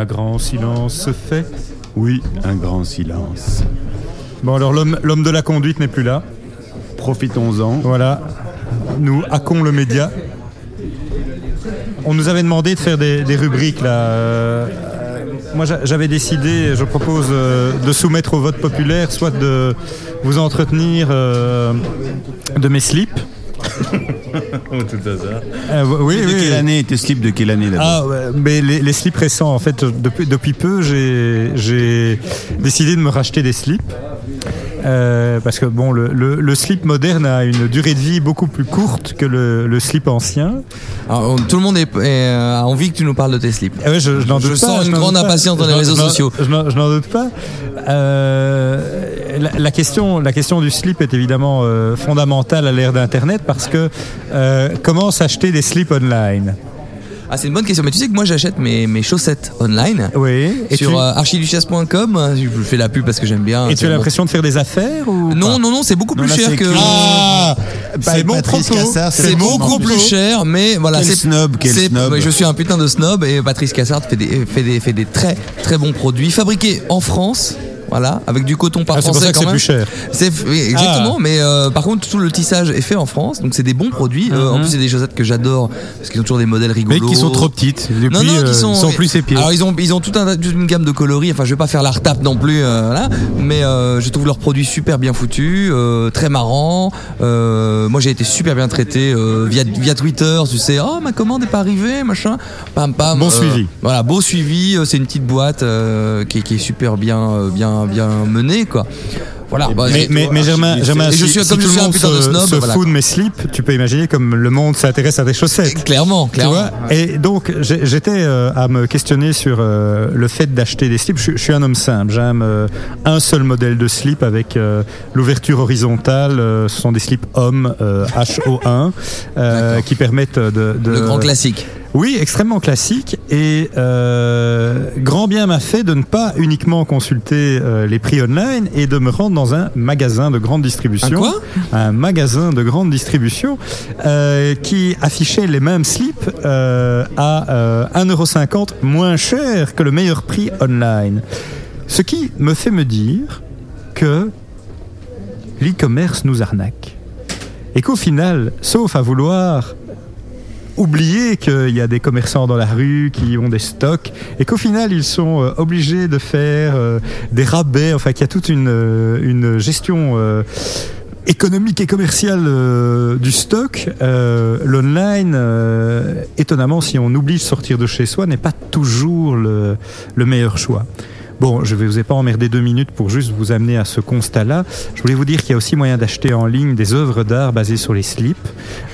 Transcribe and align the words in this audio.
Un 0.00 0.06
grand 0.06 0.38
silence 0.38 0.94
se 0.94 1.12
fait. 1.12 1.44
Oui, 1.94 2.22
un 2.42 2.54
grand 2.54 2.84
silence. 2.84 3.62
Bon, 4.42 4.54
alors 4.54 4.72
l'homme 4.72 5.22
de 5.22 5.28
la 5.28 5.42
conduite 5.42 5.78
n'est 5.78 5.88
plus 5.88 6.02
là. 6.02 6.22
Profitons-en. 6.96 7.80
Voilà. 7.82 8.22
Nous 8.98 9.22
hackons 9.30 9.62
le 9.62 9.72
média. 9.72 10.10
On 12.06 12.14
nous 12.14 12.28
avait 12.28 12.42
demandé 12.42 12.74
de 12.76 12.80
faire 12.80 12.96
des, 12.96 13.36
rubriques 13.36 13.82
là. 13.82 13.90
Euh, 13.90 14.66
moi 15.54 15.66
j'a- 15.66 15.84
j'avais 15.84 16.08
décidé, 16.08 16.74
je 16.74 16.84
propose 16.84 17.26
euh, 17.30 17.72
de 17.86 17.92
soumettre 17.92 18.32
au 18.32 18.40
vote 18.40 18.56
populaire, 18.56 19.12
soit 19.12 19.30
de 19.30 19.74
vous 20.24 20.38
entretenir 20.38 21.08
euh, 21.10 21.74
de 22.56 22.68
mes 22.68 22.80
slips. 22.80 23.20
tout 24.90 25.08
hasard. 25.08 25.40
Euh, 25.70 25.84
oui, 26.00 26.16
de 26.20 26.26
oui. 26.26 26.34
quelle 26.40 26.52
année 26.54 26.84
Tes 26.84 26.96
slips 26.96 27.20
de 27.20 27.30
quelle 27.30 27.50
année 27.50 27.68
Ah, 27.78 28.04
mais 28.34 28.60
les, 28.60 28.80
les 28.80 28.92
slips 28.92 29.16
récents, 29.16 29.54
en 29.54 29.58
fait, 29.58 29.84
depuis, 29.84 30.26
depuis 30.26 30.52
peu, 30.52 30.82
j'ai 30.82 31.50
j'ai 31.54 32.18
décidé 32.58 32.96
de 32.96 33.00
me 33.00 33.08
racheter 33.10 33.42
des 33.42 33.52
slips. 33.52 33.82
Euh, 34.82 35.40
parce 35.40 35.58
que 35.58 35.66
bon, 35.66 35.92
le, 35.92 36.08
le- 36.08 36.36
le 36.40 36.54
slip 36.54 36.86
moderne 36.86 37.26
a 37.26 37.44
une 37.44 37.68
durée 37.68 37.92
de 37.92 37.98
vie 37.98 38.18
beaucoup 38.20 38.46
plus 38.46 38.64
courte 38.64 39.12
que 39.12 39.26
le, 39.26 39.66
le 39.66 39.78
slip 39.80 40.08
ancien. 40.08 40.62
Alors, 41.06 41.32
on- 41.32 41.36
tout 41.36 41.56
le 41.56 41.62
monde 41.62 41.76
est, 41.76 41.82
est, 41.82 41.88
euh, 42.30 42.60
a 42.60 42.64
envie 42.64 42.90
que 42.90 42.96
tu 42.96 43.04
nous 43.04 43.12
parles 43.12 43.32
de 43.32 43.36
tes 43.38 43.52
slips. 43.52 43.74
Ah 43.84 43.90
ouais, 43.90 44.00
je, 44.00 44.20
je 44.20 44.26
n'en 44.26 44.38
Je 44.38 44.48
doute 44.48 44.52
pas. 44.60 44.66
sens 44.66 44.86
une 44.86 44.94
grande 44.94 45.18
impatience 45.18 45.58
dans 45.58 45.66
les 45.66 45.74
réseaux 45.74 45.96
sociaux. 45.96 46.32
Je 46.38 46.44
n'en 46.48 46.70
je 46.70 46.76
n'en 46.76 46.88
doute 46.88 47.08
pas. 47.08 47.28
Euh, 47.88 49.16
la, 49.38 49.50
la 49.58 49.70
question, 49.70 50.18
la 50.20 50.32
question 50.32 50.60
du 50.60 50.70
slip 50.70 51.00
est 51.02 51.14
évidemment 51.14 51.60
euh, 51.64 51.96
fondamentale 51.96 52.66
à 52.66 52.72
l'ère 52.72 52.92
d'Internet 52.92 53.42
parce 53.46 53.66
que 53.66 53.88
euh, 54.32 54.70
comment 54.82 55.10
s'acheter 55.10 55.52
des 55.52 55.62
slips 55.62 55.92
online? 55.92 56.54
Ah, 57.32 57.36
c'est 57.36 57.46
une 57.46 57.54
bonne 57.54 57.64
question. 57.64 57.84
Mais 57.84 57.92
tu 57.92 57.98
sais 57.98 58.08
que 58.08 58.12
moi, 58.12 58.24
j'achète 58.24 58.58
mes, 58.58 58.88
mes 58.88 59.04
chaussettes 59.04 59.52
online. 59.60 60.10
Oui. 60.16 60.64
Et 60.68 60.76
sur 60.76 60.90
tu- 60.90 60.96
euh, 60.96 61.12
archiduchesse.com. 61.14 62.34
Je 62.36 62.62
fais 62.64 62.76
la 62.76 62.88
pub 62.88 63.04
parce 63.04 63.20
que 63.20 63.26
j'aime 63.26 63.44
bien. 63.44 63.68
Et 63.68 63.76
tu 63.76 63.86
as 63.86 63.88
l'impression 63.88 64.24
de 64.24 64.30
faire 64.30 64.42
des 64.42 64.56
affaires 64.56 65.06
ou 65.06 65.32
Non, 65.32 65.52
pas? 65.52 65.58
non, 65.58 65.70
non, 65.70 65.82
c'est 65.84 65.94
beaucoup 65.94 66.16
Non, 66.16 66.24
plus 66.24 66.30
là, 66.30 66.36
cher 66.48 66.56
que. 66.56 66.64
Ah 66.76 67.54
C'est 68.00 68.24
mon 68.26 68.40
propos. 68.42 68.92
C'est 69.12 69.36
beaucoup 69.36 69.78
plus 69.78 70.00
cher, 70.00 70.44
mais 70.44 70.74
voilà. 70.76 71.02
Quel 71.02 71.14
snob, 71.16 71.56
quel 71.60 71.72
c'est- 71.72 71.88
snob. 71.88 72.16
je 72.18 72.30
suis 72.30 72.44
un 72.44 72.52
putain 72.52 72.76
de 72.76 72.88
snob 72.88 73.22
et 73.22 73.40
Patrice 73.42 73.72
Cassard 73.72 74.02
fait 74.02 74.16
des, 74.16 74.44
fait 74.44 74.62
des, 74.64 74.80
fait 74.80 74.92
des 74.92 75.04
très 75.04 75.36
très 75.62 75.78
bons 75.78 75.92
produits 75.92 76.32
fabriqués 76.32 76.82
en 76.88 76.98
France. 76.98 77.54
Voilà, 77.90 78.22
avec 78.28 78.44
du 78.44 78.56
coton 78.56 78.84
par 78.84 78.96
Ah, 78.96 79.00
c'est 79.02 79.08
pour 79.10 79.20
ça 79.20 79.32
que 79.32 79.38
c'est 79.38 79.46
plus 79.46 79.58
cher. 79.58 79.86
C'est 80.12 80.30
oui, 80.46 80.60
exactement, 80.60 81.16
Ah. 81.18 81.20
mais 81.20 81.40
euh, 81.40 81.70
par 81.70 81.82
contre 81.82 82.08
tout 82.08 82.18
le 82.18 82.30
tissage 82.30 82.70
est 82.70 82.80
fait 82.82 82.94
en 82.94 83.06
France, 83.06 83.40
donc 83.42 83.52
c'est 83.54 83.64
des 83.64 83.74
bons 83.74 83.90
produits. 83.90 84.30
Euh, 84.32 84.50
en 84.50 84.58
plus 84.60 84.68
c'est 84.68 84.78
des 84.78 84.88
chaussettes 84.88 85.14
que 85.14 85.24
j'adore 85.24 85.70
parce 85.98 86.08
qu'ils 86.08 86.20
ont 86.20 86.24
toujours 86.24 86.38
des 86.38 86.46
modèles 86.46 86.70
Mais 86.76 86.94
rigolos. 86.94 87.08
qui 87.08 87.16
sont 87.16 87.30
trop 87.30 87.48
petites. 87.48 87.88
Depuis, 87.90 88.14
Non, 88.16 88.22
non, 88.22 88.32
euh, 88.32 88.44
qui 88.44 88.54
sont, 88.54 88.74
sont 88.74 88.92
plus 88.92 89.10
pieds. 89.26 89.36
Alors 89.36 89.52
ils 89.52 89.64
ont, 89.64 89.74
ils 89.76 89.92
ont 89.92 89.98
un, 89.98 90.00
toute 90.00 90.16
une 90.16 90.66
gamme 90.66 90.84
de 90.84 90.92
coloris. 90.92 91.32
Enfin, 91.32 91.44
je 91.44 91.50
vais 91.50 91.58
pas 91.58 91.66
faire 91.66 91.82
la 91.82 91.90
retape 91.90 92.22
non 92.22 92.36
plus, 92.36 92.62
euh, 92.62 92.82
voilà. 92.86 93.08
Mais 93.38 93.60
je 93.62 94.08
trouve 94.10 94.26
leurs 94.26 94.38
produits 94.38 94.64
super 94.64 94.98
bien 94.98 95.12
foutus, 95.12 95.72
très 96.14 96.28
marrants. 96.28 96.92
Moi, 97.20 98.00
j'ai 98.00 98.10
été 98.10 98.22
super 98.24 98.54
bien 98.54 98.68
traité 98.68 99.14
via 99.48 99.64
via 99.64 99.94
Twitter. 99.94 100.40
Tu 100.48 100.58
sais, 100.58 100.78
oh 100.80 101.00
ma 101.02 101.12
commande 101.12 101.42
est 101.42 101.46
pas 101.46 101.58
arrivée, 101.58 102.04
machin. 102.04 102.38
Pam 102.74 102.94
pam. 102.94 103.18
Bon 103.18 103.30
suivi. 103.30 103.66
Voilà, 103.82 104.02
beau 104.04 104.20
suivi. 104.20 104.78
C'est 104.84 104.96
une 104.96 105.06
petite 105.06 105.26
boîte 105.26 105.64
qui, 106.28 106.38
est, 106.38 106.42
qui 106.42 106.54
est 106.54 106.58
super 106.58 106.96
bien, 106.96 107.18
euh, 107.18 107.48
bien, 107.86 108.08
bien 108.08 108.24
menée, 108.26 108.64
quoi. 108.66 108.86
Voilà. 109.48 109.68
bah, 109.74 109.86
Mais, 109.92 110.06
mais, 110.10 110.28
mais 110.30 110.44
Germain, 110.44 110.80
Germain 110.80 111.08
Et 111.08 111.12
je 111.12 111.26
si, 111.26 111.28
suis- 111.32 111.42
si 111.42 111.48
comme 111.48 111.58
tout 111.58 111.62
je 111.62 111.66
le 111.66 111.72
suis 111.72 111.82
monde 111.82 111.92
se, 111.92 111.98
snob, 112.22 112.46
se 112.48 112.54
voilà. 112.54 112.72
fout 112.72 112.86
de 112.86 112.92
mes 112.92 113.02
slips, 113.02 113.50
tu 113.50 113.64
peux 113.64 113.74
imaginer 113.74 114.06
comme 114.06 114.36
le 114.36 114.48
monde 114.50 114.76
s'intéresse 114.76 115.18
à 115.18 115.24
tes 115.24 115.32
chaussettes. 115.34 115.82
Clairement, 115.82 116.26
Tu 116.28 116.34
clairement. 116.34 116.52
vois 116.52 116.70
Et 116.92 117.18
donc, 117.18 117.52
j'étais 117.60 118.12
euh, 118.14 118.52
à 118.54 118.68
me 118.68 118.86
questionner 118.86 119.32
sur 119.32 119.56
euh, 119.58 120.06
le 120.14 120.28
fait 120.28 120.54
d'acheter 120.54 120.88
des 120.88 120.98
slips. 120.98 121.18
Je, 121.18 121.32
je 121.32 121.36
suis 121.42 121.52
un 121.52 121.62
homme 121.62 121.74
simple. 121.74 122.12
J'aime 122.12 122.42
euh, 122.42 122.68
un 123.04 123.18
seul 123.18 123.42
modèle 123.42 123.76
de 123.76 123.88
slip 123.88 124.22
avec 124.22 124.56
l'ouverture 125.14 125.58
horizontale. 125.58 126.36
Ce 126.36 126.80
sont 126.80 126.92
des 126.92 127.00
slips 127.00 127.26
hommes 127.34 127.74
euh, 127.80 128.06
HO1 128.06 128.92
euh, 129.36 129.70
D'accord. 129.70 129.84
qui 129.84 129.94
permettent 129.96 130.38
de, 130.38 130.76
de- 130.78 130.90
Le 130.92 131.00
grand 131.00 131.18
classique. 131.18 131.66
Oui, 131.92 132.16
extrêmement 132.20 132.60
classique 132.60 133.18
et 133.30 133.68
euh, 133.76 134.90
grand 134.98 135.26
bien 135.26 135.46
m'a 135.46 135.58
fait 135.58 135.82
de 135.82 135.94
ne 135.94 136.02
pas 136.02 136.32
uniquement 136.36 136.84
consulter 136.84 137.58
euh, 137.60 137.86
les 137.86 137.98
prix 137.98 138.22
online 138.22 138.68
et 138.74 138.86
de 138.86 138.98
me 138.98 139.10
rendre 139.10 139.34
dans 139.34 139.54
un 139.54 139.70
magasin 139.74 140.30
de 140.30 140.38
grande 140.38 140.62
distribution. 140.62 141.18
Un 141.18 141.20
quoi? 141.20 141.40
Un 141.72 141.92
magasin 141.92 142.50
de 142.50 142.62
grande 142.62 142.90
distribution 142.90 143.58
euh, 144.06 144.54
qui 144.54 144.96
affichait 145.02 145.48
les 145.48 145.58
mêmes 145.58 145.84
slips 145.84 146.30
à 146.44 147.50
euh, 147.50 147.86
1,50€ 147.94 148.68
moins 148.82 149.16
cher 149.16 149.74
que 149.74 149.82
le 149.82 149.90
meilleur 149.90 150.22
prix 150.22 150.50
online. 150.60 151.22
Ce 151.88 152.02
qui 152.02 152.30
me 152.38 152.54
fait 152.54 152.70
me 152.70 152.84
dire 152.84 153.42
que 153.94 154.30
l'e-commerce 155.60 156.24
nous 156.24 156.40
arnaque. 156.40 156.96
Et 157.74 157.82
qu'au 157.82 157.96
final, 157.96 158.52
sauf 158.62 158.96
à 158.96 159.02
vouloir 159.02 159.74
oublier 160.76 161.36
qu'il 161.36 161.70
y 161.70 161.80
a 161.80 161.86
des 161.86 162.00
commerçants 162.00 162.46
dans 162.46 162.56
la 162.56 162.66
rue 162.66 163.10
qui 163.12 163.38
ont 163.38 163.48
des 163.48 163.58
stocks 163.58 164.12
et 164.38 164.44
qu'au 164.44 164.56
final 164.56 164.92
ils 164.92 165.04
sont 165.04 165.42
euh, 165.42 165.52
obligés 165.56 166.08
de 166.08 166.18
faire 166.18 166.74
euh, 166.76 167.00
des 167.32 167.44
rabais, 167.44 167.92
enfin 167.92 168.12
qu'il 168.12 168.22
y 168.22 168.24
a 168.24 168.28
toute 168.28 168.48
une, 168.48 168.68
euh, 168.68 169.18
une 169.22 169.58
gestion 169.58 170.16
économique 171.26 171.80
et 171.80 171.86
commerciale 171.86 172.44
du 173.18 173.30
stock, 173.30 173.88
l'online, 174.00 175.38
étonnamment 176.38 176.80
si 176.80 176.98
on 176.98 177.14
oublie 177.14 177.34
de 177.34 177.40
sortir 177.40 177.78
de 177.78 177.86
chez 177.86 178.06
soi, 178.06 178.26
n'est 178.26 178.36
pas 178.36 178.52
toujours 178.52 179.36
le, 179.36 179.76
le 180.14 180.26
meilleur 180.26 180.58
choix. 180.58 180.86
Bon, 181.40 181.64
je 181.64 181.74
vais 181.74 181.86
vous 181.86 181.98
ai 181.98 182.02
pas 182.02 182.12
emmerder 182.12 182.50
deux 182.50 182.60
minutes 182.60 182.90
pour 182.90 183.08
juste 183.08 183.30
vous 183.30 183.50
amener 183.50 183.78
à 183.78 183.86
ce 183.86 184.02
constat-là. 184.02 184.66
Je 184.94 185.00
voulais 185.00 185.14
vous 185.14 185.24
dire 185.24 185.40
qu'il 185.40 185.50
y 185.50 185.52
a 185.54 185.56
aussi 185.56 185.74
moyen 185.74 185.96
d'acheter 185.96 186.34
en 186.34 186.44
ligne 186.44 186.74
des 186.74 186.92
œuvres 186.92 187.24
d'art 187.24 187.54
basées 187.54 187.78
sur 187.78 187.94
les 187.94 188.02
slips, 188.02 188.36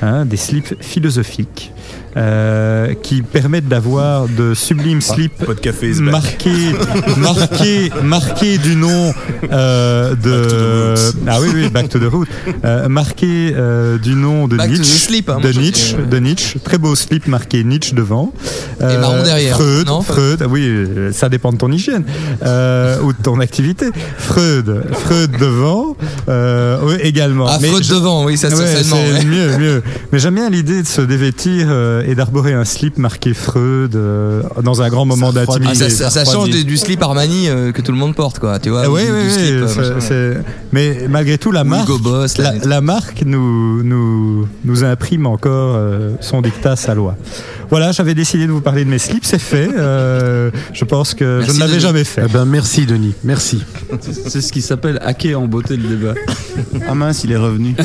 hein, 0.00 0.24
des 0.24 0.36
slips 0.36 0.80
philosophiques, 0.80 1.72
euh, 2.16 2.94
qui 3.02 3.22
permettent 3.22 3.68
d'avoir 3.68 4.26
de 4.28 4.54
sublimes 4.54 5.00
slips 5.00 5.44
Pas 5.44 5.54
de 5.54 5.60
café, 5.60 5.92
c'est 5.94 6.00
back. 6.02 6.12
marqués, 6.12 6.50
marqués, 7.18 7.90
marqués 8.02 8.58
du 8.58 8.76
nom 8.76 9.12
euh, 9.52 10.14
de 10.14 10.94
ah 11.26 11.38
oui 11.40 11.48
oui 11.54 11.68
Back 11.68 11.88
to 11.88 11.98
the 11.98 12.10
Root, 12.10 12.26
euh, 12.64 12.88
marqué 12.88 13.52
euh, 13.54 13.98
du 13.98 14.14
nom 14.14 14.48
de 14.48 14.56
Back 14.56 14.68
to 14.70 14.74
the 14.76 14.78
Nietzsche, 14.78 14.98
slip, 14.98 15.28
hein, 15.30 15.40
de 15.42 15.50
Nietzsche, 15.52 15.96
de 16.10 16.16
Nietzsche, 16.18 16.58
très 16.60 16.78
beau 16.78 16.94
slip 16.94 17.26
marqué 17.26 17.64
Nietzsche 17.64 17.94
devant. 17.94 18.32
Et 18.80 18.96
marron 18.98 19.22
derrière, 19.22 19.56
Freud, 19.56 19.86
non 19.86 20.02
Freud, 20.02 20.40
ah 20.42 20.48
oui, 20.48 20.86
ça 21.12 21.28
dépend 21.28 21.52
de 21.52 21.58
ton 21.58 21.70
hygiène 21.72 22.04
euh, 22.44 23.00
ou 23.02 23.12
de 23.12 23.18
ton 23.22 23.40
activité. 23.40 23.86
Freud, 24.18 24.82
Freud 24.92 25.32
devant, 25.38 25.96
euh, 26.28 26.78
oui, 26.84 26.94
également. 27.02 27.46
Ah, 27.48 27.58
Mais 27.60 27.68
Freud 27.68 27.84
je- 27.84 27.94
devant, 27.94 28.24
oui, 28.24 28.36
ça, 28.36 28.48
Ouais, 28.48 28.54
certainement. 28.56 28.96
c'est 28.96 29.18
ouais. 29.18 29.24
mieux, 29.24 29.58
mieux. 29.58 29.82
Mais 30.12 30.18
j'aime 30.18 30.34
bien 30.36 30.48
l'idée 30.50 30.82
de 30.82 30.86
se 30.86 31.00
dévêtir 31.00 31.66
euh, 31.70 32.02
et 32.06 32.14
d'arborer 32.14 32.52
un 32.52 32.64
slip 32.64 32.96
marqué 32.98 33.34
Freud 33.34 33.94
euh, 33.96 34.42
dans 34.62 34.80
un 34.80 34.88
grand 34.88 35.04
moment 35.04 35.28
refroidit. 35.28 35.64
Ah, 35.66 35.68
d'intimité. 35.72 35.90
ça, 35.90 36.08
ça- 36.10 36.24
ça 36.24 36.32
change 36.32 36.50
du, 36.50 36.64
du 36.64 36.76
slip 36.76 37.02
Armani 37.02 37.48
euh, 37.48 37.72
que 37.72 37.82
tout 37.82 37.92
le 37.92 37.98
monde 37.98 38.14
porte, 38.14 38.38
quoi. 38.38 38.58
Tu 38.60 38.70
vois 38.70 38.82
Ah 38.84 38.90
oui, 38.90 39.04
du- 39.04 39.10
oui, 39.12 39.20
du 39.22 39.26
oui, 39.26 39.32
slip, 39.32 39.78
euh, 39.78 39.94
machin. 39.94 40.40
mais 40.72 41.06
malgré 41.10 41.36
tout, 41.38 41.50
la 41.52 41.64
marque, 41.64 41.90
Boss, 42.00 42.36
la, 42.38 42.80
marque 42.80 43.22
nous, 43.26 43.82
nous, 43.82 44.46
nous 44.64 44.84
imprime 44.84 45.26
encore 45.26 45.74
euh, 45.76 46.12
son 46.20 46.40
dictat, 46.42 46.76
sa 46.76 46.94
loi. 46.94 47.16
Voilà, 47.68 47.90
j'avais 47.90 48.14
décidé 48.14 48.46
de 48.46 48.52
vous 48.52 48.60
parler 48.60 48.84
de 48.84 48.90
mes 48.90 48.98
slips, 49.00 49.24
c'est 49.24 49.40
fait. 49.40 49.68
Euh, 49.76 50.50
je 50.72 50.84
pense 50.84 51.14
que 51.14 51.38
Merci, 51.40 51.50
je 51.50 51.56
ne 51.56 51.66
l'avais 51.66 51.80
jamais 51.80 52.04
fait. 52.04 52.22
Eh 52.28 52.32
ben, 52.32 52.44
merci, 52.44 52.86
Denis. 52.86 53.14
Merci. 53.24 53.64
C'est 54.28 54.40
ce 54.40 54.52
qui 54.52 54.62
s'appelle 54.62 55.00
hacker 55.04 55.40
en 55.40 55.46
beauté 55.48 55.76
le 55.76 55.88
débat. 55.88 56.14
Ah 56.88 56.94
mince, 56.94 57.24
il 57.24 57.32
est 57.32 57.36
revenu. 57.36 57.74